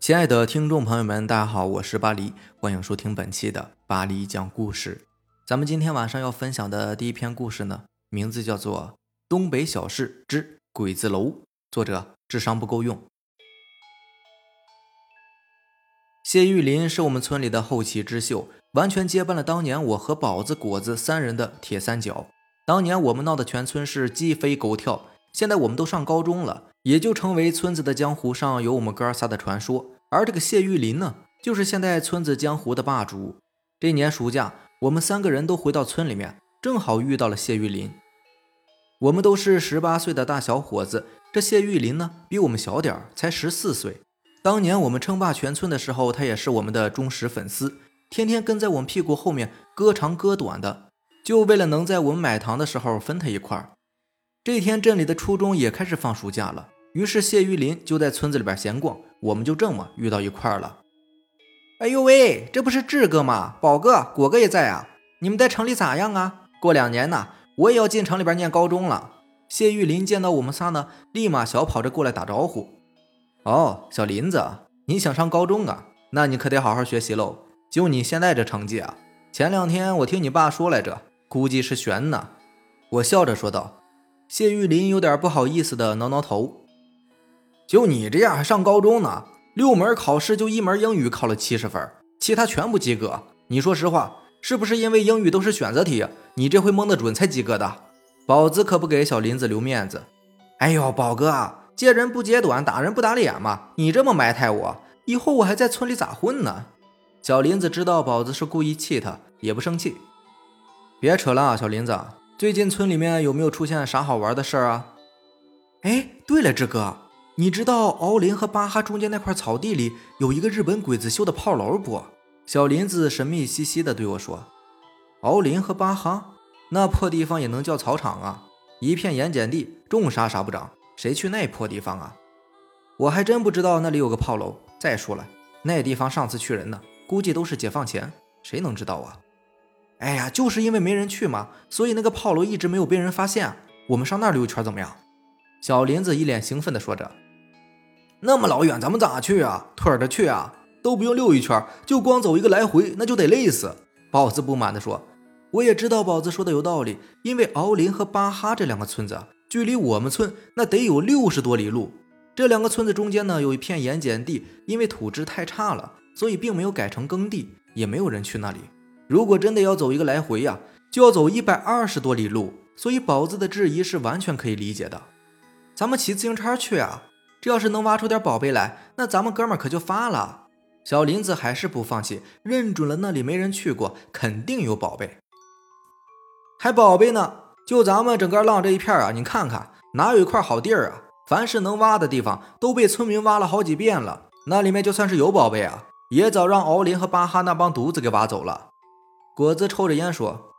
[0.00, 5.02] 亲爱的听众朋友们，大家好，我是巴黎，欢迎收听本期的巴黎讲故事。
[5.46, 8.94] 咱们今天晚上要分享的第一篇故事呢，名字叫做
[9.28, 11.24] 《东北小事之鬼子楼》，
[11.70, 12.98] 作者智商不够用。
[16.24, 22.26] 谢玉林是我们村里的后起之秀，完全接班了当年我和宝子、果子三人的铁三角。
[22.64, 25.04] 当年我们闹得全村是鸡飞狗跳，
[25.34, 26.69] 现在我们都上高中了。
[26.82, 33.36] 也就成为村子的江湖上有我们哥仨的传说，而这个谢玉林呢，就是现在村子江湖的霸主。
[33.78, 37.92] 这年暑假，我们三个人都回到村里面，正好遇到了谢玉林。
[39.00, 44.00] 我们都是十八岁的大小伙子，这谢玉林呢，比我们小点儿，才十四岁。
[44.42, 47.78] 当年我们称霸全村的时候，他也是我们的忠实粉丝，
[48.08, 50.88] 天天跟在我们屁股后面割长割短的，
[51.24, 53.72] 就为了能在我们买糖的时候分他一块儿。
[54.52, 60.78] 这天，镇里的初中也开始放暑假了，于是谢玉林就在村子里边闲逛，我们就这么遇到一块了。
[61.78, 63.54] 哎呦喂，这不是志哥吗？
[63.60, 64.88] 宝哥、果哥也在啊！
[65.20, 66.46] 你们在城里咋样啊？
[66.60, 67.28] 过两年呢，
[67.58, 69.12] 我也要进城里边念高中了。
[69.48, 72.70] 谢玉林见到我们仨呢，立马小跑着过来打招呼。
[73.44, 74.44] 哦，小林子，
[74.86, 75.84] 你想上高中啊？
[76.10, 77.44] 那你可得好好学习喽。
[77.70, 78.96] 就你现在这成绩啊，
[79.30, 82.30] 前两天我听你爸说来着，估计是悬呢。
[82.90, 83.76] 我笑着说道。
[84.30, 86.64] 谢玉林有点不好意思的挠挠头，
[87.66, 89.24] 就你这样还上高中呢？
[89.54, 93.24] 六门考试就一门英语考了七十分，其他全部及格。
[93.48, 96.06] 你说实话，是不是因为英语都是选择题，
[96.36, 97.78] 你这回蒙得准才及格的？
[98.24, 100.04] 宝子可不给小林子留面子。
[100.60, 103.70] 哎呦，宝哥，揭人不揭短，打人不打脸嘛！
[103.74, 106.66] 你这么埋汰我，以后我还在村里咋混呢？
[107.20, 109.96] 小林子知道宝子是故意气他，也不生气。
[111.00, 111.98] 别扯了，小林子。
[112.40, 114.94] 最近村里面有没有出现啥好玩的事儿啊？
[115.82, 116.96] 哎，对了，志哥，
[117.34, 122.02] 你知道敖林和巴哈中间那块草地里有一个日本鬼子修的炮楼不？
[122.46, 124.46] 小林子神秘兮兮的对我说
[125.20, 126.30] ：“敖林和巴哈
[126.70, 128.44] 那破地方也能叫草场啊？
[128.80, 132.16] 一片盐碱地，种啥啥不长，谁去那破地方啊？
[132.96, 134.56] 我还真不知道那里有个炮楼。
[134.78, 135.28] 再说了，
[135.60, 138.10] 那地方上次去人呢，估计都是解放前，
[138.42, 139.18] 谁能知道啊？”
[140.00, 143.54] 哎呀，就是因为没人去嘛，所以那个炮楼一直没有被人发现。
[143.90, 144.96] 我们上那儿溜一圈怎么样？
[145.60, 147.10] 小林子一脸兴奋地说着。
[148.20, 149.66] 那么老远，咱们咋去啊？
[149.76, 150.54] 腿着去啊？
[150.82, 153.76] 都不用溜一圈，就光走一个来回，那就得累死。
[154.10, 155.06] 宝子不满地说。
[155.50, 159.18] 我也知道宝子说的有道理，因为敖林和巴哈这两个村子
[159.48, 161.92] 距离我们村那得有六十多里路。
[162.34, 168.60] 这两个村子中间呢有一片盐碱地，因为土质太差了，所以并没有改成耕地，也没有人去那里。
[169.10, 175.02] 如果真的要走一个来回呀，就要走一百二十多里路，所以宝子的质疑是完全可以理解的。
[175.74, 177.02] 咱们骑自行车去啊，
[177.40, 180.42] 这要是能挖出点宝贝来，那咱们哥们可就发了。
[180.84, 185.18] 小林子还是不放弃，认准了那里没人去过，肯定有宝贝。
[186.60, 187.34] 还宝贝呢？
[187.66, 191.02] 就咱们整个浪这一片啊，你看看哪有一块好地儿啊？
[191.26, 198.69] 凡是能挖的地方都被村民挖了好几遍了，那里面就算是有宝贝啊，也早让敖林和巴哈那帮犊子给挖走了。
[199.36, 200.52] 果子抽着烟说：“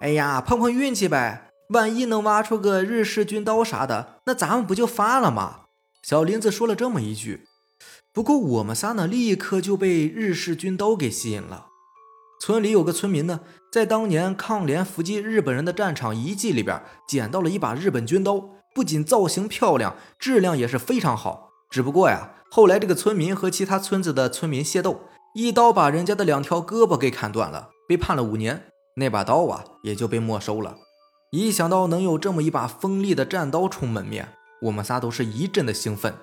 [0.00, 5.62] 哎呀，碰碰运气呗，万一能挖出个日式军刀啥的，那咱们不就发了吗？”
[6.02, 7.46] 小林子说了这么一句。
[8.12, 11.66] 不过我们仨呢，立刻就被日式军刀给吸引了。
[12.40, 13.40] 村里有个村民呢，
[13.72, 21.50] 在当年抗联伏击日本人的战场遗迹里边捡到了一把日本军刀，不仅造型漂亮，质量也是非常好。
[21.70, 25.02] 只不过呀，后来这个村民和其他村子的村民械斗，
[25.34, 27.70] 一刀把人家的两条胳膊给砍断了。
[27.88, 28.66] 被判了五年，
[28.96, 30.76] 那把刀啊也就被没收了。
[31.30, 34.28] 一想到能有这么一把锋利的战刀充门面，
[34.62, 36.14] 我们仨都是一阵的兴奋。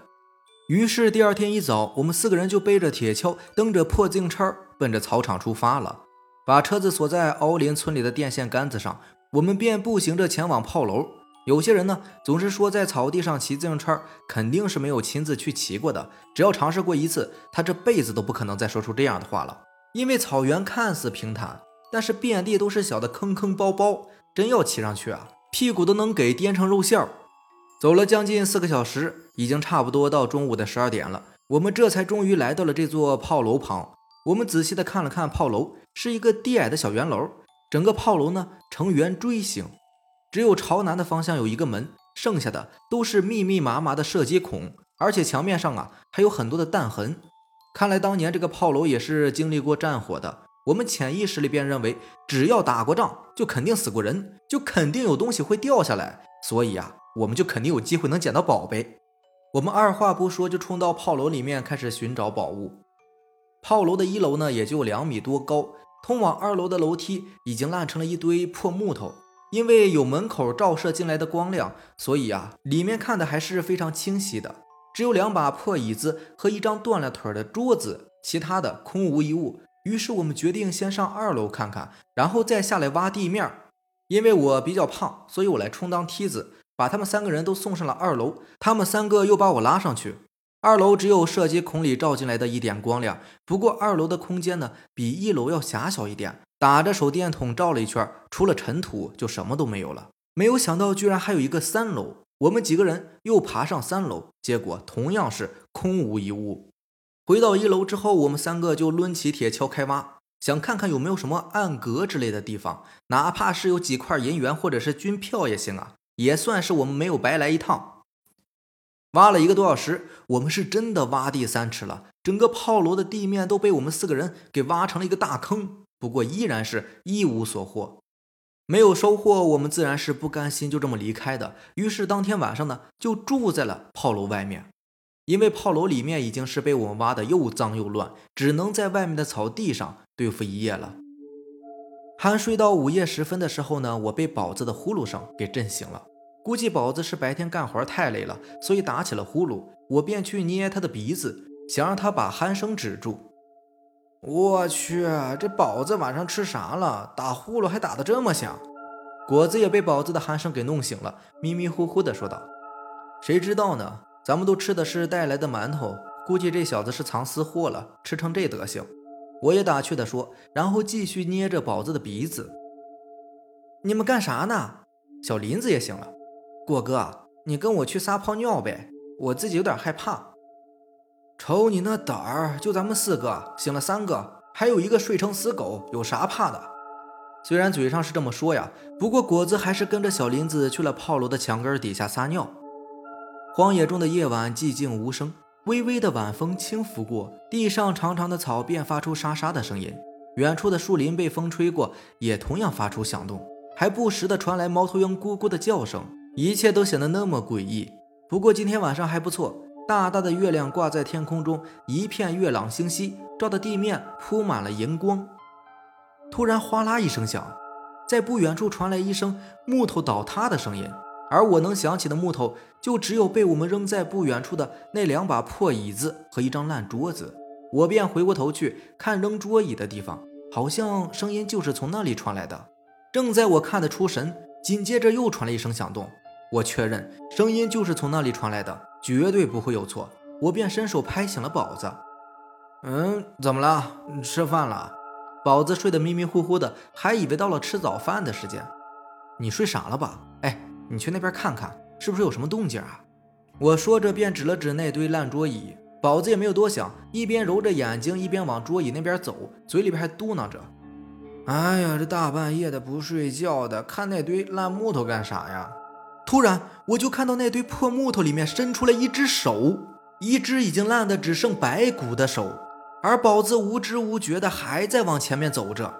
[0.67, 6.01] 于是第二天一早，我们四个人就背着铁锹，蹬着破自行车，奔着草场出发了。
[6.45, 8.99] 把车子锁在敖林村里的电线杆子上，
[9.33, 11.07] 我们便步行着前往炮楼。
[11.45, 19.61] 有些人呢总是说，在草地上骑自行车肯定是没有亲自去骑过的，只要尝试过一次，他这辈子都不可能再说出这样的话了。
[19.95, 27.07] 因为草原看似平坦，但是遍地都是小的坑坑包包，真要骑上去啊，屁股都能给颠成肉馅儿。
[27.79, 33.95] 走了将近四个小时，已经差不多到中午的十二点了，我们这才终于来到了这座炮楼旁。
[34.25, 37.29] 我们仔细的看了看炮楼，是一个低矮的小圆楼，
[37.71, 39.63] 整个炮楼呢呈圆锥形，
[40.29, 47.21] 只有朝南的方向有一个门，剩下的都是密密麻麻的射击孔，而且墙面上啊还有很多的弹痕。
[47.75, 50.43] 看来当年这个炮楼也是经历过战火的。
[50.67, 58.99] 我们潜意识里便认为，只要打过仗，就肯定死过人，就肯定有东西会掉下来，所以啊，我们就肯定有机会能捡到宝贝。
[59.55, 62.85] 我们二话不说就冲到炮楼里面开始寻找宝物。
[63.61, 69.15] 炮楼的一楼呢，也就两米多高，通往二楼的楼梯已经烂成了一堆破木头。
[69.51, 74.63] 因为有门口照射进来的光亮，所以啊，里面看的还是非常清晰的。
[74.95, 79.59] 只有两把破椅子和一张断了腿的桌子，其他的空无一物。
[79.83, 83.51] 于是我们决定先上二楼看看，然后再下来挖地面。
[84.07, 88.41] 因为我比较胖，所以我来充当梯子，把他们三个人都送上了二楼。
[88.57, 90.15] 他们三个又把我拉上去。
[90.61, 96.39] 二楼只有射击孔里照进来的一点光亮，不过二楼的空间呢，比一楼要狭小一点。
[96.57, 100.07] 打着手电筒照了一圈，除了尘土，就什么都没有了。
[100.33, 102.24] 没有想到，居然还有一个三楼。
[102.39, 106.69] 我们几个人又爬上三楼，结果同样是空无一物。
[107.25, 118.03] 回到一楼之后，我们三个就抡起铁锹开挖，想看看有没有什么暗格之类的地方，哪怕是有几块银元或者是军票也行啊，也算是我们没有白来一趟。
[119.13, 125.85] 挖了一个多小时，我们是真的挖地三尺了，整个炮楼的地面都被我们四个人给挖成了一个大坑。
[125.97, 128.03] 不过依然是一无所获。
[128.67, 131.53] 没有收获，我们自然是不甘心就这么离开的。
[131.75, 134.65] 于是当天晚上呢，就住在了炮楼外面。
[135.25, 140.95] 因为炮楼里面已经是被我们挖的又脏又乱，只能在外面的草地上对付一夜了。
[142.19, 146.03] 酣睡到午夜时分的时候呢，我被宝子的呼噜声给震醒了。
[146.43, 149.65] 估计宝子是白天干活太累了，所以打起了呼噜。
[149.89, 153.24] 我便去捏他的鼻子，想让他把鼾声止住。
[154.27, 155.07] 我去，
[155.39, 157.13] 这宝子晚上吃啥了？
[157.15, 158.59] 打呼噜还打得这么响。
[159.27, 162.41] 果子也被宝子的鼾声给弄醒了，迷迷糊糊的说道
[163.21, 163.99] ：“谁知道呢？
[164.23, 165.95] 咱们都吃的是带来的馒头，
[166.25, 168.83] 估计这小子是藏私货了，吃成这德行。”
[169.43, 172.51] 我也打趣的说，然后继续捏着宝子的鼻子。
[173.83, 174.71] 你们干啥呢？
[175.21, 176.07] 小林子也醒了。
[176.65, 178.89] 果哥，你跟我去撒泡尿呗，
[179.19, 180.34] 我自己有点害怕。
[181.37, 186.61] 瞅你那胆儿，就咱们四个醒了三个，还有一个睡成死狗，有啥怕的？
[187.43, 192.49] 虽然嘴上是这么说呀，不过果子还是跟着小林子去了炮楼的墙根底下撒尿。
[193.53, 195.33] 荒野中的夜晚寂静无声，
[195.65, 199.93] 微微的晚风轻拂过，地上长长的草便发出沙沙的声音。
[200.37, 203.45] 远处的树林被风吹过，也同样发出响动，
[203.75, 206.03] 还不时的传来猫头鹰咕咕的叫声，
[206.35, 207.91] 一切都显得那么诡异。
[208.27, 209.61] 不过今天晚上还不错。
[209.87, 215.27] 大大的月亮挂在天空中，一片月朗星稀，照的地面铺满了银光。
[216.31, 217.55] 突然，哗啦一声响，
[218.09, 220.89] 在不远处传来一声木头倒塌的声音。
[221.29, 227.35] 而我能想起的木头，就只有被我们扔在不远处的那两把破椅子和一张烂桌子。
[227.71, 232.67] 我便回过头去看扔桌椅的地方，好像声音就是从那里传来的。
[233.11, 236.09] 正在我看得出神，紧接着又传来一声响动。
[236.51, 238.79] 我确认声音就是从那里传来的。
[239.05, 240.09] 绝对不会有错，
[240.41, 241.91] 我便伸手拍醒了宝子。
[242.81, 243.91] 嗯，怎么了？
[244.23, 244.91] 吃饭了？
[245.43, 248.67] 宝子睡得迷迷糊糊的，还以为到了吃早饭的时间。
[249.37, 250.19] 你睡傻了吧？
[250.41, 250.59] 哎，
[250.89, 252.99] 你去那边看看，是不是有什么动静啊？
[253.59, 255.77] 我说着便指了指那堆烂桌椅。
[256.01, 259.35] 宝子也没有多想，一边揉着眼睛，一边往桌椅那边走，
[259.67, 260.59] 嘴里边还嘟囔着
[261.45, 265.71] ：“哎呀，这大半夜的不睡觉的，看那堆烂木头干啥呀？”
[266.25, 266.59] 突然，
[266.89, 269.77] 我就看到那堆破木头里面伸出了一只手，
[270.19, 272.59] 一只已经烂的只剩白骨的手，
[273.01, 275.95] 而宝子无知无觉的还在往前面走着。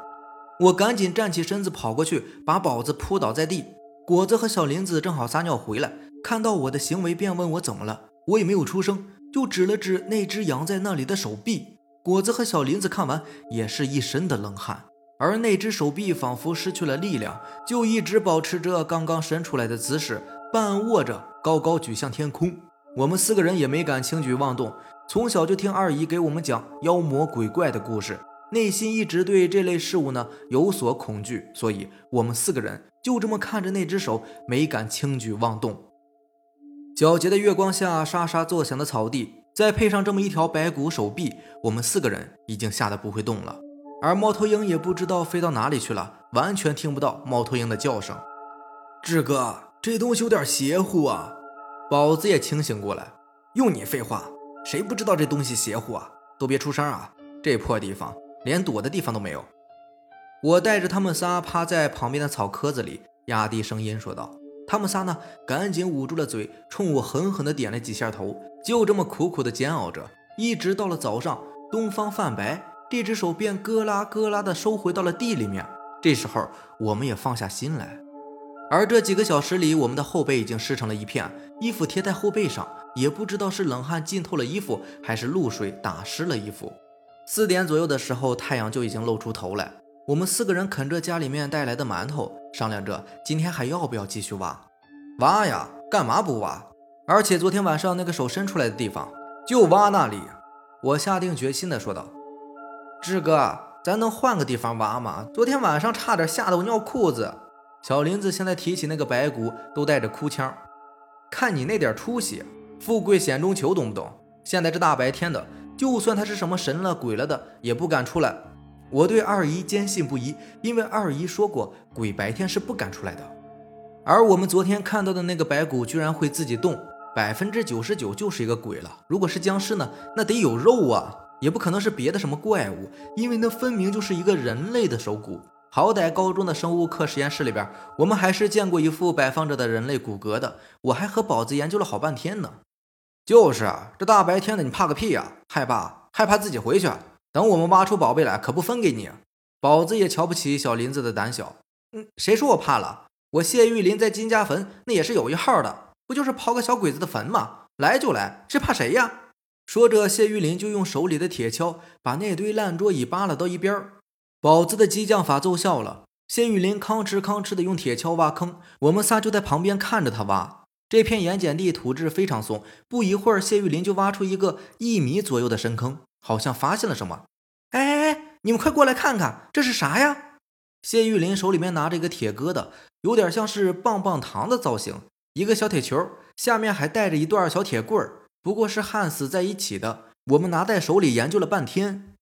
[0.60, 3.66] 我赶紧站起身子跑过去，把宝子扑倒在地。
[4.06, 5.92] 果子和小林子正好撒尿回来，
[6.24, 11.80] 看到我的行为便问我怎么了，我也没有出声，就指了指那只扬在那里的手臂。
[12.04, 14.86] 果子和小林子看完也是一身的冷汗。
[15.18, 20.22] 而那只手臂仿佛失去了力量，就一直保持着刚刚伸出来的姿势，
[20.56, 22.56] 半卧着，高高举向天空。
[22.96, 24.74] 我们四个人也没敢轻举妄动。
[25.06, 28.18] 从小就听二姨给我们讲妖魔鬼怪的故事，
[28.54, 35.78] 内心一直对这类事物呢有所恐惧，所以我们四个人就这么看着那只手，没敢轻举妄动。
[36.96, 41.34] 皎洁的月光下，沙沙作响的草地，再配上这么一条白骨手臂，
[41.64, 43.60] 我们四个人已经吓得不会动了。
[44.02, 48.18] 而猫头鹰也不知道飞到哪里去了，完全听不到猫头鹰的叫声。
[49.04, 49.56] 志哥，
[49.86, 51.32] 这东西有点邪乎啊！
[51.92, 53.06] 宝子也清醒过来，
[53.54, 54.24] 用你废话，
[54.66, 56.10] 谁不知道这东西邪乎啊？
[56.40, 57.14] 都别出声啊！
[57.44, 58.12] 这破地方
[58.46, 59.46] 连躲的地方都没有。
[60.42, 64.34] 我带着他们仨趴在旁边的草棵子里，压低声音说道
[64.66, 75.64] ：“他们仨呢，赶紧捂住了嘴，冲我狠狠地点了几下头，就这么苦苦地煎熬着，一直到了早上，东方泛白。”这只手便咯啦咯啦地收回到了地里面。
[76.02, 76.50] 这时候，
[76.80, 78.00] 我们也放下心来。
[78.70, 81.32] 而这几个小时里，我们的后背已经湿成了一片，
[81.62, 86.74] 衣服贴在后背上，也不知道是冷汗浸透了衣服，还是露水打湿了衣服。
[87.28, 89.72] 四点左右的时候，太阳就已经露出头来。
[90.08, 94.60] 我们四个人啃着家里面带来的馒头，商量着今天还要不要继续挖。
[95.20, 96.66] 挖呀，干嘛不挖？
[97.08, 99.12] 而且昨天晚上那个手伸出来的地方，
[99.48, 100.20] 就挖那里。
[100.82, 102.08] 我下定决心的说道
[103.02, 105.28] ：“志哥，咱能换个地方挖吗？
[105.34, 107.34] 昨天晚上差点吓得我尿裤子。”
[107.88, 110.52] 小林子现在提起那个白骨都带着哭腔，
[111.30, 112.44] 看你那点出息，
[112.80, 114.12] 富贵险中求，懂不懂？
[114.44, 115.46] 现在这大白天的，
[115.78, 118.36] 就算他是什么神了鬼了的，也不敢出来。
[118.90, 123.22] 我对二姨坚信不疑，因为二姨说过，鬼白天是不敢出来的。
[124.04, 126.76] 而我们昨天看到的那个白骨居然会自己动，
[127.16, 129.02] 百分之九十九就是一个鬼了。
[129.08, 135.40] 如果是僵尸呢，那得有肉啊，也不可能是别的什么怪物，因为那分明就是一个人类的手骨。
[135.76, 140.58] 好歹高中的生物课实验室里边，我们还是见过一副摆放着的人类骨骼的。
[140.84, 142.62] 我还和宝子研究了好半天呢。
[143.26, 145.34] 就是啊，这大白天的，你怕个屁呀！
[145.50, 146.08] 害怕？
[146.14, 146.90] 害怕自己回去。
[147.34, 149.10] 等我们挖出宝贝来，可不分给你。
[149.60, 151.58] 宝子也瞧不起小林子的胆小。
[151.92, 153.08] 嗯，谁说我怕了？
[153.32, 157.66] 我谢玉林在金家坟那也是有一号的，不就是刨个小鬼子的坟吗？
[157.76, 159.24] 来就来，是怕谁呀？
[159.66, 163.90] 说着，谢玉林就用手里的铁锹把那堆烂桌椅扒拉到一边。
[164.46, 170.66] 宝子的激将法奏效了，谢玉林吭哧吭哧的用铁锹挖坑，我们仨就在旁边看着他挖。
[170.88, 177.24] 这片盐碱地土质非常松，不一会儿，谢玉林就挖出一个一米左右的深坑，好像发现了什么。
[177.72, 180.36] 哎哎哎，你们快过来看看，这是啥呀？
[180.84, 182.68] 谢玉林手里面拿着一个铁疙瘩，
[183.02, 185.02] 有点像是棒棒糖的造型，
[185.34, 190.04] 一个小铁球，下面还带着一段小铁棍儿，不过是焊死在一起的。
[190.34, 192.15] 我们拿在手里研究了半天。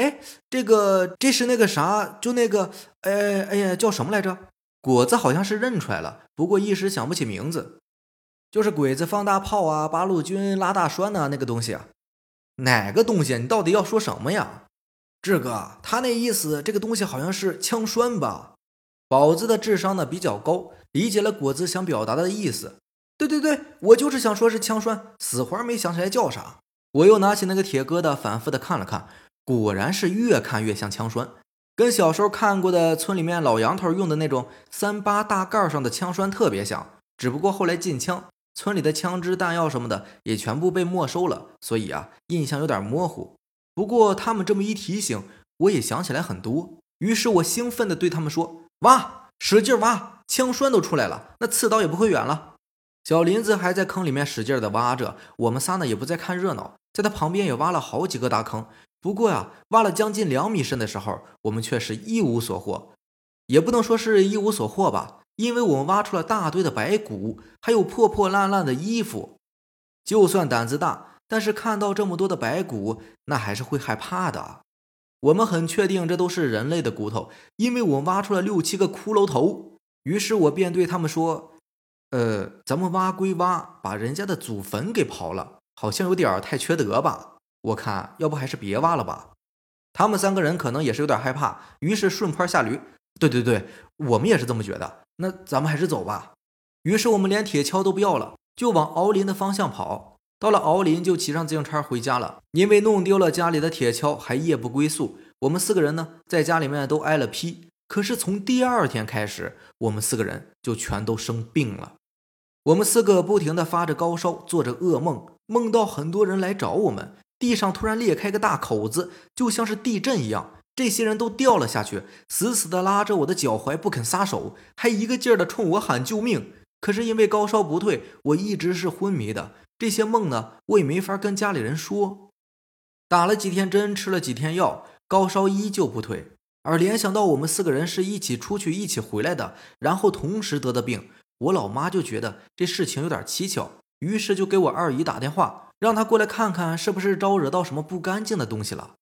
[0.00, 2.70] 哎，这个这是那个啥，就那个，
[3.02, 4.38] 哎哎呀，叫什么来着？
[4.80, 7.78] 果子好像是认出来了，不过一时想不起名字。
[8.50, 11.86] 就是鬼子放大炮啊，八路军拉大栓呐，那个东西啊，
[12.56, 13.36] 哪个东西？
[13.36, 14.64] 你到底要说什么呀？
[15.20, 18.54] 志哥，他那意思，这个东西好像是枪栓吧？
[19.06, 22.76] 宝子的智商呢比较高，理解了果子想表达的意思。
[23.18, 26.60] 对对对，我就是想说是枪栓，死活没想起来叫啥。
[26.92, 29.06] 我又拿起那个铁疙瘩，反复的看了看。
[29.58, 31.30] 果然是越看越像枪栓，
[31.74, 36.90] 跟小时候看过的村里面老杨头用的那种三八大盖上的枪栓特别像。
[37.16, 43.36] 只不过后来禁枪，村里的枪支弹药什么的也全部被没收了，所以啊，印象有点模糊。
[43.74, 45.24] 不过他们这么一提醒，
[45.58, 46.74] 我也想起来很多。
[46.98, 52.54] 于是我兴奋地对他们说：“挖，使劲挖，枪栓都出来了，那刺刀也不会远了。”
[53.04, 58.66] 小林子还在坑里面使劲地挖着，我们仨呢也不再看热闹，在他旁边也挖了好几个大坑。
[59.00, 62.92] 不过呀，挖了将近两米深的时候，我们却是一无所获，
[63.46, 69.38] 也不能说是一无所获吧，因为我们挖出了大堆的白骨，还有破破烂烂的衣服。
[70.04, 74.60] 就算胆子大，但是看到这么多的白骨，那还是会害怕的。
[75.20, 79.78] 我们很确定这都是人类的骨头，因为我们挖出了六七个骷髅头。
[80.02, 81.52] 于是我便对他们说
[82.10, 89.30] ：“呃，咱们挖归挖，把人家的祖坟给刨了，好像有点太缺德吧。”我看要不还是别挖了吧。
[89.92, 92.80] 他们三个人可能也是有点害怕，于是顺坡下驴。
[93.18, 95.00] 对对对，我们也是这么觉得。
[95.16, 96.32] 那咱们还是走吧。
[96.84, 100.16] 于是我们连铁锹都不要了，就往敖林的方向跑。
[100.38, 102.42] 到了敖林，就骑上自行车回家了。
[102.52, 105.18] 因为弄丢了家里的铁锹，还夜不归宿。
[105.40, 107.68] 我们四个人呢，在家里面都挨了批。
[107.88, 111.94] 可是从第二天开始，我们四个人就全都生病了。
[112.62, 117.16] 我们四个不停的发着高烧，做着噩梦，梦到很多人来找我们。
[117.40, 120.52] 地上突然裂开个大口子，就像是地震一样。
[120.76, 126.52] 这些人都掉了下去，死死地拉着我的脚踝不肯撒手，还一个劲儿地冲我喊救命。
[126.80, 129.52] 可是因为高烧不退，我一直是昏迷的。
[129.78, 132.30] 这些梦呢，我也没法跟家里人说。
[133.08, 136.32] 打了几天针，吃了几天药，高烧依旧不退。
[136.62, 145.69] 而联想到我们四个人是一起出去、一起回来的，然后同时得的病，我老妈就觉得这事情有点蹊跷，于是就给我二姨打电话。
[145.80, 148.96] 让他过来看看，是不是招惹到什么不干净的东西了。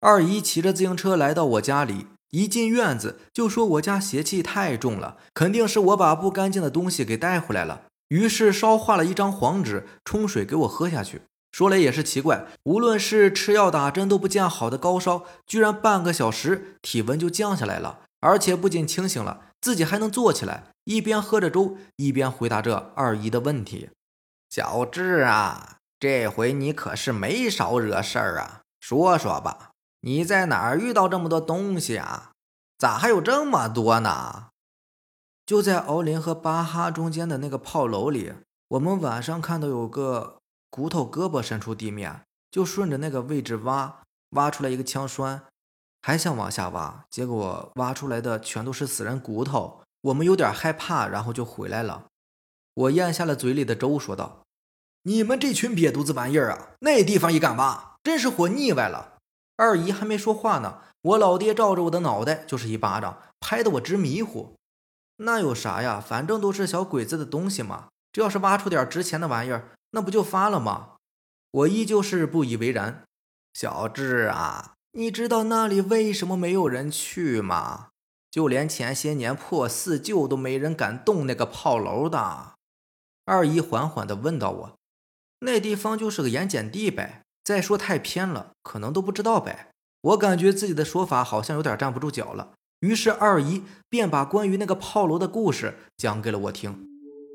[0.00, 7.84] 二姨骑着自行车来到我家里，一进院子就说我家邪气太重了，肯定是我把不干净的东西给带回来了。
[8.08, 11.22] 于是烧化了一张黄纸，冲水给我喝下去。
[11.50, 23.88] 说来也是奇怪，无论是吃药打针都不见好的高烧，居然半个小时体温就降下来了，而且不仅清醒了，自己还能坐起来，一边喝着粥，一边回答着二姨的问题。
[24.50, 25.78] 小智啊。
[26.04, 28.60] 这回你可是没少惹事儿啊！
[28.78, 29.70] 说说吧，
[30.00, 32.32] 你在哪儿遇到这么多东西啊？
[32.76, 34.50] 咋还有这么多呢？
[35.46, 38.34] 就在敖林和巴哈中间的那个炮楼里，
[38.68, 40.36] 我们晚上看到有个
[40.68, 45.44] 骨头胳膊伸出地面，就顺着那个位置挖，挖出来一个枪栓，
[46.02, 49.80] 还想往下挖，结果挖出来的全都是死人骨头。
[50.02, 52.08] 我们有点害怕，然后就回来了。
[52.74, 54.42] 我咽下了嘴里的粥，说道
[55.04, 59.14] ：“你们这群瘪犊子玩意儿啊，那地方也敢挖，真是活腻歪了。”
[59.56, 64.56] 二姨还没说话呢，我老爹照着我的脑袋就是一巴掌，拍得我直迷糊。
[65.18, 66.02] 那有啥呀？
[66.04, 67.88] 反正都是小鬼子的东西嘛。
[68.12, 70.96] 这要是挖出点值钱的玩意儿，那不就发了吗？
[71.50, 73.04] 我依旧是不以为然。
[73.52, 77.90] 小智啊，你知道那里为什么没有人去吗？
[78.30, 82.54] 就连前些年破四旧都没人敢动那个炮楼的。
[83.24, 84.72] 二姨缓缓地问到我
[85.44, 87.22] ：“那地方就是个盐碱地呗。
[87.44, 89.68] 再说太偏了，可能都不知道呗。”
[90.02, 92.50] 我感觉自己的说法好像有点站不住脚了。
[92.80, 96.86] 于是二姨便把关于那个炮楼的故事讲给了我听。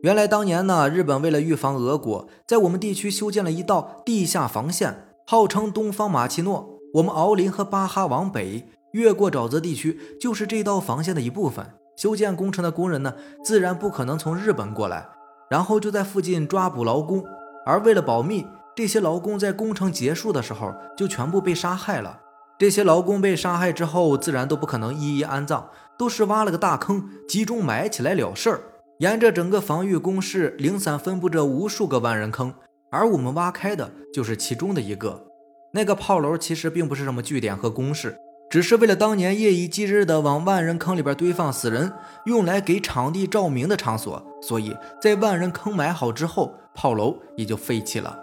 [0.03, 6.77] 原来当年呢，日本为了预防俄国，在我们地区修建了一道地下防线，号称东方马奇诺。
[6.95, 11.73] 我们敖林和巴哈往北越过沼泽地区，就是这道防线的一部分。
[11.97, 15.09] 修建工程的工人呢，自然不可能从日本过来，
[15.49, 17.25] 然后就在附近抓捕劳工。
[17.69, 22.19] 而为了保密，这些劳工在工程结束的时候就全部被杀害了。
[22.57, 28.61] 这些劳工被杀害之后，自然都不可能一一安葬，都是挖了个大坑，集中埋起来了事儿。
[28.97, 32.51] 沿着整个防御工事，零散分布着无数个万人坑，
[32.89, 35.27] 而我们挖开的就是其中的一个。
[35.71, 38.17] 那个炮楼其实并不是什么据点和工事，
[38.49, 41.93] 只是为了当年夜以继日的往万人坑里边堆放死人，
[42.25, 44.25] 用来给场地照明的场所。
[44.41, 48.17] 所以在万人坑埋好之后，炮楼也就废弃了。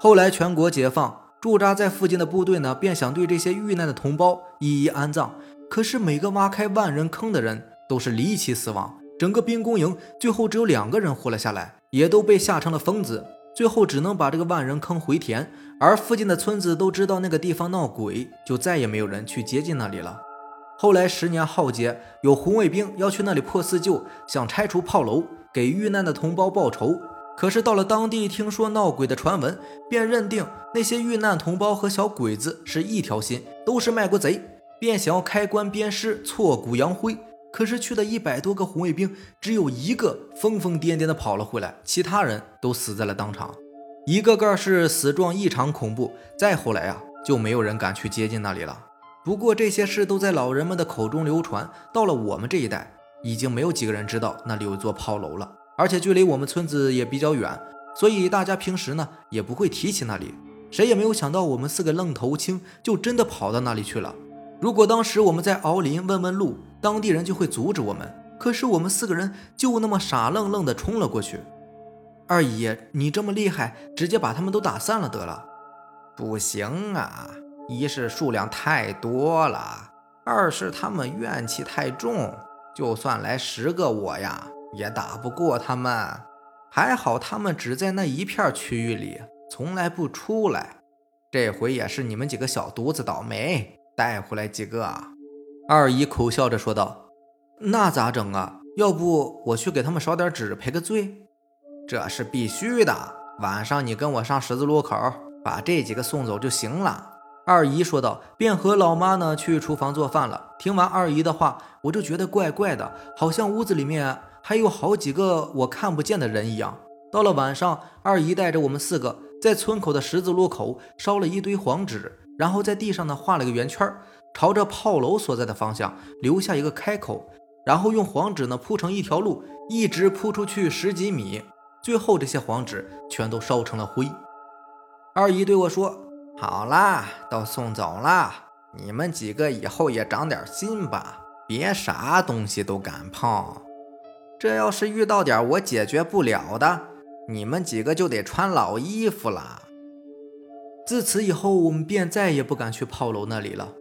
[0.00, 1.20] 后来全国解放。
[1.38, 5.34] 驻扎在附近的部队呢，便想对这些遇难的同胞一一安葬。
[5.68, 13.26] 可是每个挖开万人坑的人都是离奇死亡，整个兵工营最后只有两个人活了下来，也都被吓成了疯子。
[13.54, 15.52] 最后只能把这个万人坑回填。
[15.78, 20.22] 而附近的村子都知道那个地方闹鬼，就再也没有人去接近那里了。
[20.78, 26.98] 后来十年浩劫，有红卫兵要去那里破四旧，想拆除炮楼，给遇难的同胞报仇。
[27.36, 29.58] 可是到了当地，听说闹鬼的传闻，
[29.90, 34.40] 便认定那些遇难同胞和小鬼子是一条心，都是卖国贼，
[34.78, 37.16] 便想要开棺鞭尸，挫骨扬灰。
[37.52, 43.54] 可是去的一百多个红卫兵，只有一个疯疯癫癫的跑了回来，其他人都死在了当场，
[44.06, 46.12] 一个个是死状异常恐怖。
[46.36, 48.78] 再后来啊，就没有人敢去接近那里了。
[49.24, 52.92] 不过这些事都在老人们的口中流传，到了我们这一代，
[53.22, 55.50] 已经没有几个人知道那里有一座炮楼了。
[55.76, 57.60] 而且距离我们村子也比较远，
[57.94, 60.34] 所以大家平时呢也不会提起那里。
[60.70, 64.14] 谁也没有想到，我们四个愣头青就真的跑到那里去了。
[64.60, 68.12] 如果当时我们在敖林问问路，当地人就会阻止我们。
[68.38, 71.40] 可是我们四个人就那么傻愣愣地冲了过去。
[72.26, 75.44] 二姨，你这么厉害，直接把他们都打散了得了。
[76.16, 77.30] 不行啊，
[77.68, 79.92] 一是数量太多了，
[80.24, 82.34] 二是他们怨气太重。
[82.74, 84.48] 就算来十个我呀。
[84.74, 86.08] 也打不过他们，
[86.70, 90.78] 还好他们只在那一片区域里，从来不出来。
[91.30, 94.88] 这回也是你们几个小犊子倒霉，带回来几个。
[95.68, 97.06] 二姨苦笑着说道
[97.58, 98.60] ：“那咋整啊？
[98.76, 101.26] 要不我去给他们烧点纸赔个罪？
[101.88, 102.94] 这是必须的。
[103.40, 104.96] 晚上你跟我上十字路口，
[105.44, 107.12] 把这几个送走就行了。”
[107.46, 110.54] 二姨说道，便和老妈呢去厨房做饭了。
[110.58, 114.18] 听完二姨的话，我就觉得怪怪的，好像屋子里面……
[114.46, 116.78] 还有好几个我看不见的人一样。
[117.10, 123.90] 到了晚上，二姨带着我们四个在村口的十字路口烧了一堆黄纸，然后在地上呢画了个圆圈，
[124.34, 127.24] 朝着炮楼所在的方向留下一个开口，
[127.64, 131.42] 然后用黄纸呢铺成一条路，一直铺出去十几米，
[131.82, 134.06] 最后这些黄纸全都烧成了灰。
[135.14, 135.96] 二姨对我说
[136.36, 138.30] ：“好啦，都送走了，
[138.74, 143.42] 你们几个以后也长点心吧，别啥东西都敢碰。”
[144.38, 146.82] 这要是遇到点我解决不了的，
[147.28, 149.62] 你们几个就得穿老衣服了。
[150.86, 153.72] 自此以后，我们便再也不敢去炮楼那里了。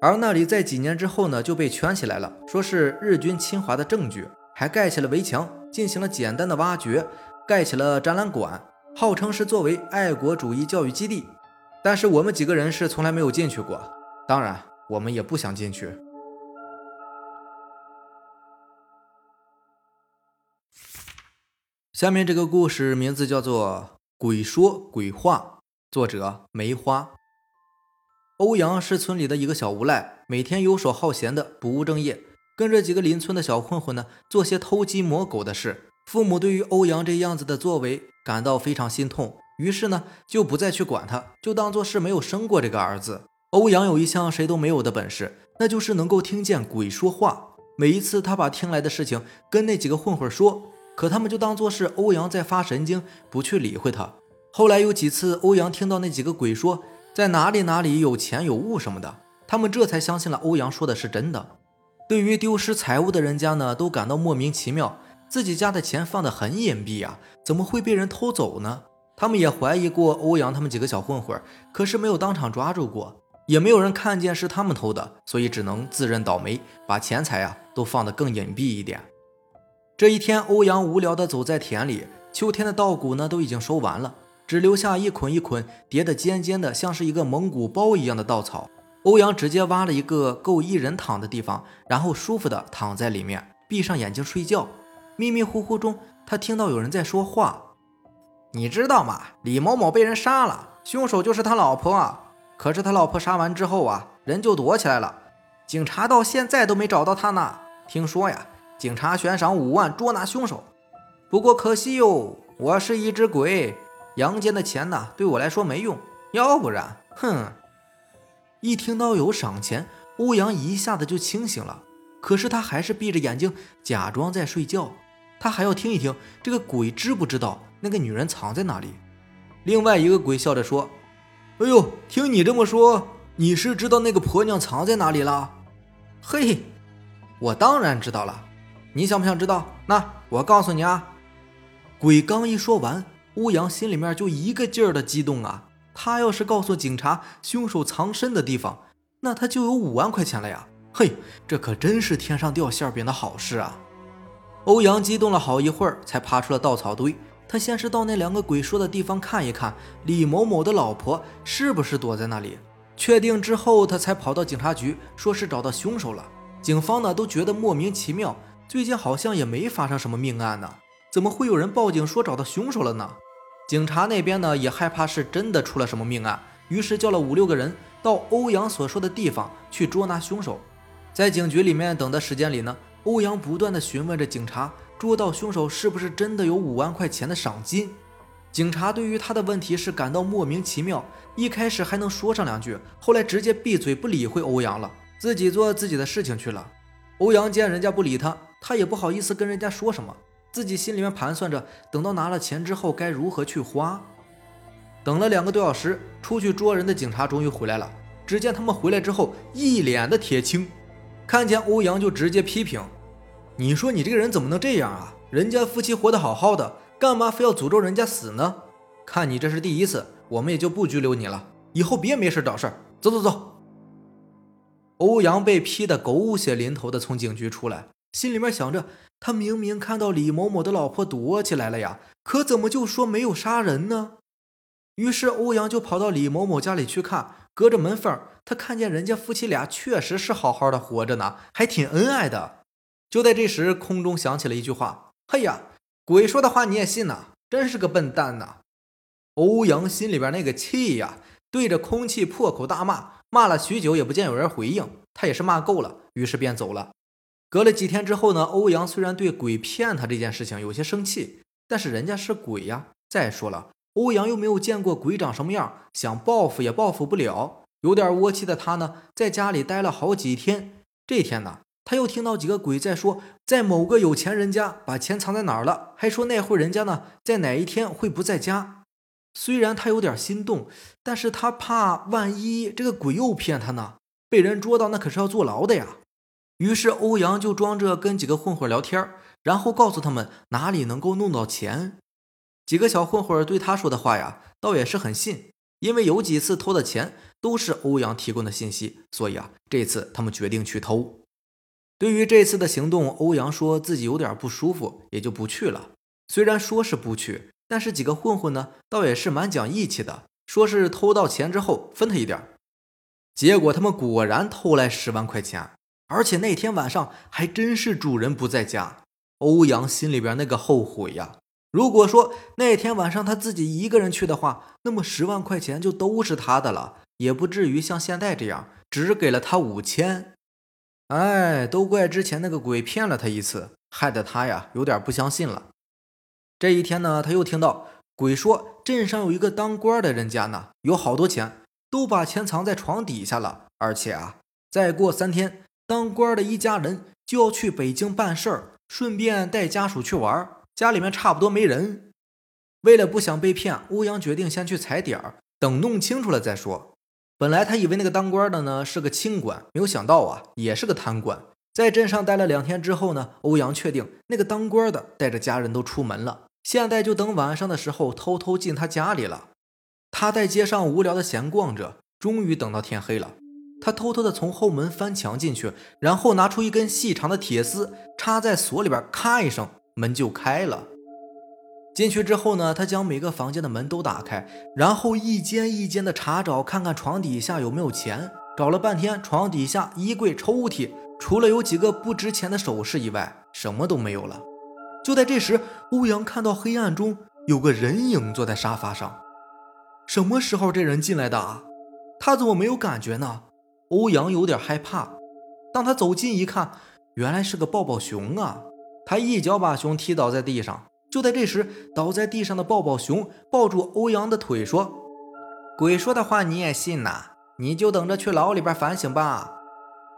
[0.00, 7.06] 而那里在几年之后呢，就被圈起来了，说是日军侵华的证据，还盖起了围墙，进行了简单的挖掘，
[7.46, 8.60] 盖起了展览馆，
[8.96, 11.24] 号称是作为爱国主义教育基地。
[11.82, 13.80] 但是我们几个人是从来没有进去过，
[14.26, 15.88] 当然，我们也不想进去。
[21.94, 25.60] 下面这个故事名字叫做《鬼说鬼话》，
[25.92, 27.12] 作者梅花。
[28.38, 32.20] 欧阳是村里的一个小无赖，每天游手好闲的，不务正业。
[32.56, 35.88] 跟着几个邻村的小混混呢，做些偷鸡摸狗的事。
[36.06, 43.22] 父母对于欧阳这样子的作为感到非常心痛，于是呢，就不再去管他，就当做是没有生过这个儿子。
[43.50, 47.50] 欧阳有一项谁都没有的本事，那就是能够听见鬼说话。
[47.78, 54.12] 每一次他把听来的事情跟那几个混混说，可他们就当做是欧阳在发神经，不去理会他。
[54.52, 61.46] 后来有几次，欧阳听到那几个鬼说在哪里哪里有钱有物什么的，他们这才相信了欧阳说的是真的。
[62.08, 68.82] 对于丢失财物的人家呢，都感到莫名其妙，自己家的钱放得很隐蔽呀，怎么会被人偷走呢？
[69.16, 71.40] 他们也怀疑过欧阳他们几个小混混，
[71.72, 79.00] 可是没有当场抓住过，也没有人看见是他们偷的，所以只能自认倒霉，把钱财啊都放得更隐蔽一点。
[79.96, 84.12] 这一天，欧阳无聊地走在田里，秋天的稻谷呢都已经收完了。
[84.44, 88.68] 只留下一捆一捆叠得尖尖的，像是一个蒙古包一样的稻草。
[89.04, 94.66] 欧阳直接挖了一个够一人躺的地方，然后舒服的躺在里面，闭上眼睛睡觉。
[95.16, 97.62] 迷迷糊糊中，他听到有人在说话
[98.52, 99.20] ：“你知道吗？
[99.42, 102.18] 李某某被人杀了，凶手就是他老婆。
[102.56, 105.20] 可是他老婆杀完之后啊，人就躲起来了，
[105.68, 107.60] 警察到现在都没找到他呢。
[107.86, 108.46] 听说呀，
[108.84, 110.62] 警察悬赏五万捉拿凶手。
[111.30, 113.78] 不过可惜哟，我是一只鬼。”
[114.16, 115.98] 阳间的钱呢，对我来说没用。
[116.34, 117.50] 要不然，哼！
[118.60, 119.86] 一听到有赏钱，
[120.18, 121.80] 欧阳一下子就清醒了。
[122.20, 124.92] 可是他还是闭着眼睛，假装在睡觉。
[125.40, 128.92] 他还要听一听这个鬼知不知道那个女人藏在哪里。
[129.62, 130.90] 另外一个鬼笑着说
[131.56, 135.50] ：“哎呦，听你这么说，你是知道那个婆娘藏在哪里了
[136.20, 136.58] ？”“嘿，
[137.38, 138.44] 我当然知道了。
[138.94, 139.66] 你想不想知道？
[139.86, 141.10] 那我告诉你啊。”
[142.00, 143.04] 鬼刚一说完。
[143.36, 145.64] 欧阳心里面就一个劲儿的激动啊！
[145.92, 148.78] 他要是告诉警察凶手藏身的地方，
[149.18, 150.68] 那他就有五万块钱了呀！
[150.92, 153.76] 嘿，这可真是天上掉馅饼的好事啊！
[154.66, 157.16] 欧阳激动了好一会儿，才爬出了稻草堆。
[157.48, 162.56] 他先是到那两个鬼说的地方看一看，李某某的老婆是不是躲在那里。
[162.96, 166.24] 确定之后，他才跑到警察局，说是找到凶手了。
[166.62, 170.74] 警方呢都觉得莫名其妙，最近好像也没发生什么命案呢，
[171.12, 173.16] 怎么会有人报警说找到凶手了呢？
[173.68, 180.58] 警察那边呢也害怕是真的出了什么命案，于是叫了五六个人到欧阳所说的地方去捉拿凶手。
[181.12, 187.90] 在警局里面等的时间里呢，欧阳不断的询问着警察，捉到凶手是不是真的有五万块钱的赏金？
[188.50, 191.04] 警察对于他的问题是感到莫名其妙，
[191.36, 196.66] 一开始还能说上两句，后来直接闭嘴不理会欧阳了，自己做自己的事情去了。
[197.18, 200.16] 欧阳见人家不理他，他也不好意思跟人家说什么。
[200.50, 204.00] 自己心里面盘算着，等到拿了钱之后该如何去花。
[205.04, 207.90] 等了两个多小时，出去捉人的警察终于回来了。
[208.26, 210.66] 只见他们回来之后，一脸的铁青，
[211.26, 212.82] 看见欧阳就直接批评
[213.56, 215.14] ：“你说你这个人怎么能这样啊？
[215.28, 218.62] 人家夫妻活得好好的，干嘛非要诅咒人家死呢？
[219.04, 221.48] 看你这是第一次，我们也就不拘留你了。
[221.74, 223.58] 以后别没事找事儿，走走走。”
[224.98, 227.88] 欧阳被批得狗血淋头的从警局出来。
[228.14, 228.86] 心里面想着，
[229.18, 234.12] 他明明看到李某某的老婆躲起来了呀，可怎么就说没有杀人呢？
[234.94, 242.60] 于是欧阳就跑到李某某家里去看，隔着门缝，他看见人家夫妻俩确实是好好的活着呢，还挺恩爱的。
[243.10, 245.62] 就在这时，空中响起了一句话：“嘿呀，
[246.04, 247.26] 鬼说的话你也信呐？
[247.50, 248.58] 真是个笨蛋呐！”
[249.34, 251.18] 欧阳心里边那个气呀，
[251.50, 256.92] 对着空气破口大骂，骂了许久也不见有人回应，他也是骂够了，于是便走了。
[257.54, 261.38] 隔了几天之后呢，欧阳虽然对鬼骗他这件事情有些生气，
[261.68, 262.86] 但是人家是鬼呀。
[263.08, 267.62] 再说了，欧阳又没有见过鬼长什么样，想报复也报复不了。
[267.82, 270.82] 有点窝气的他呢，在家里待了好几天。
[271.06, 278.82] 这天呢，他又听到几个鬼在说，在某个有钱人家把钱藏在哪儿了，还说那户人家呢，在哪一天会不在家。
[279.34, 280.66] 虽然他有点心动，
[281.04, 283.94] 但是他怕万一这个鬼又骗他呢，
[284.28, 285.98] 被人捉到那可是要坐牢的呀。
[286.58, 289.10] 于是欧阳就装着跟几个混混聊天，
[289.42, 291.98] 然后告诉他们哪里能够弄到钱。
[292.64, 301.20] 几个小混混对他说的话呀，倒也是很信，因为有几次偷的钱都是欧阳提供的信息，所以啊，这次他们决定去偷。
[301.98, 305.90] 对于这次的行动，欧阳说自己有点不舒服，也就不去了。
[306.28, 312.48] 虽然说是不去，但是几个混混呢，倒也是蛮讲义气的，说是偷到钱之后分他一点。
[313.34, 315.72] 结果他们果然偷来十万块钱。
[316.14, 318.98] 而且那天晚上还真是主人不在家，
[319.38, 321.38] 欧阳心里边那个后悔呀！
[321.72, 330.34] 如果说那天晚上他自己一个人去的话，那么十万块钱就都是他的了，也不至于像现在这样只给了他五千。
[331.08, 335.70] 哎，都怪之前那个鬼骗了他一次，害得他呀有点不相信了。
[336.60, 344.36] 这一天呢，他又听到鬼说镇上有一个当官的人家呢，有好多钱，都把钱藏在床底下了，而且啊，
[344.70, 352.10] 再过三天，当官的一家人就要去北京办事儿，顺便带家属去玩，家里面差不多没人。
[352.82, 356.94] 为了不想被骗，欧阳决定先去踩点儿，等弄清楚了再说。
[357.36, 361.42] 本来他以为那个当官的呢是个清官，没有想到啊也是个贪官。
[361.72, 369.48] 在镇上待了两天之后呢，欧阳确定那个当官的带着家人都出门了，现在就等晚上的时候偷偷进他家里了。
[370.10, 373.34] 他在街上无聊的闲逛着，终于等到天黑了。
[373.84, 380.84] 他偷偷的从后门翻墙进去，然后拿出一根细长的铁丝插在锁里边，咔一声，门就开了。
[381.94, 388.30] 进去之后呢，他将每个房间的门都打开，然后一间一间的查找，看看床底下有没有钱。
[388.56, 394.40] 找了半天，床底下、衣柜、抽屉，除了有几个不值钱的首饰以外，什么都没有了。
[395.04, 399.18] 就在这时，欧阳看到黑暗中有个人影坐在沙发上。
[400.06, 401.64] 什么时候这人进来的啊？
[402.18, 403.42] 他怎么没有感觉呢？
[403.94, 405.12] 欧阳有点害怕。
[405.72, 406.72] 当他走近一看，
[407.14, 408.62] 原来是个抱抱熊啊！
[409.06, 410.86] 他一脚把熊踢倒在地上。
[411.10, 414.92] 就在这时，倒在地上的抱抱熊抱住欧阳的腿，说
[415.78, 417.36] ：“鬼说的话你也信呐？
[417.58, 419.52] 你就等着去牢里边反省吧。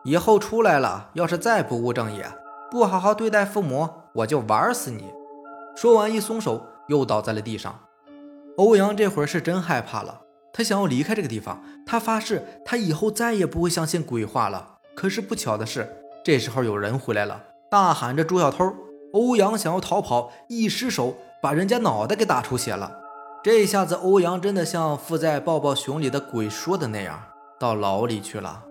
[0.04, 2.26] 以后出来了，要是再不务正业，
[2.70, 5.12] 不好好对待父母，我就玩死你！”
[5.76, 7.78] 说完，一松手，又倒在了地上。
[8.56, 10.22] 欧阳这会儿是真害怕了，
[10.57, 14.79] 他想要离开这个地方，他发誓他以后再也不会相信鬼话了。
[14.95, 15.87] 可是不巧的是，
[16.25, 18.75] 这时候有人回来了，大喊着：“朱小偷！”
[19.12, 22.90] 欧阳想要逃跑，一失手把人家脑袋给打出血了。
[23.45, 27.23] 这下子，欧阳真的像附在抱抱熊里的鬼说的那样，
[27.61, 28.64] 到牢里去了。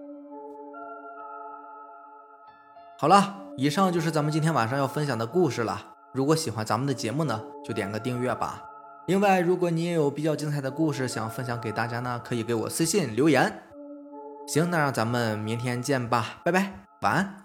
[2.97, 5.79] 好了，以上就是咱们今天晚上要分享的故事了。
[6.11, 8.63] 如果喜欢咱们的节目呢，就点个订阅吧。
[9.07, 13.61] 另外，如果你也有比较精彩的故事想分享给大家呢，可以给我私信留言。
[14.47, 17.44] 行，那让咱们明天见吧，拜拜，晚安。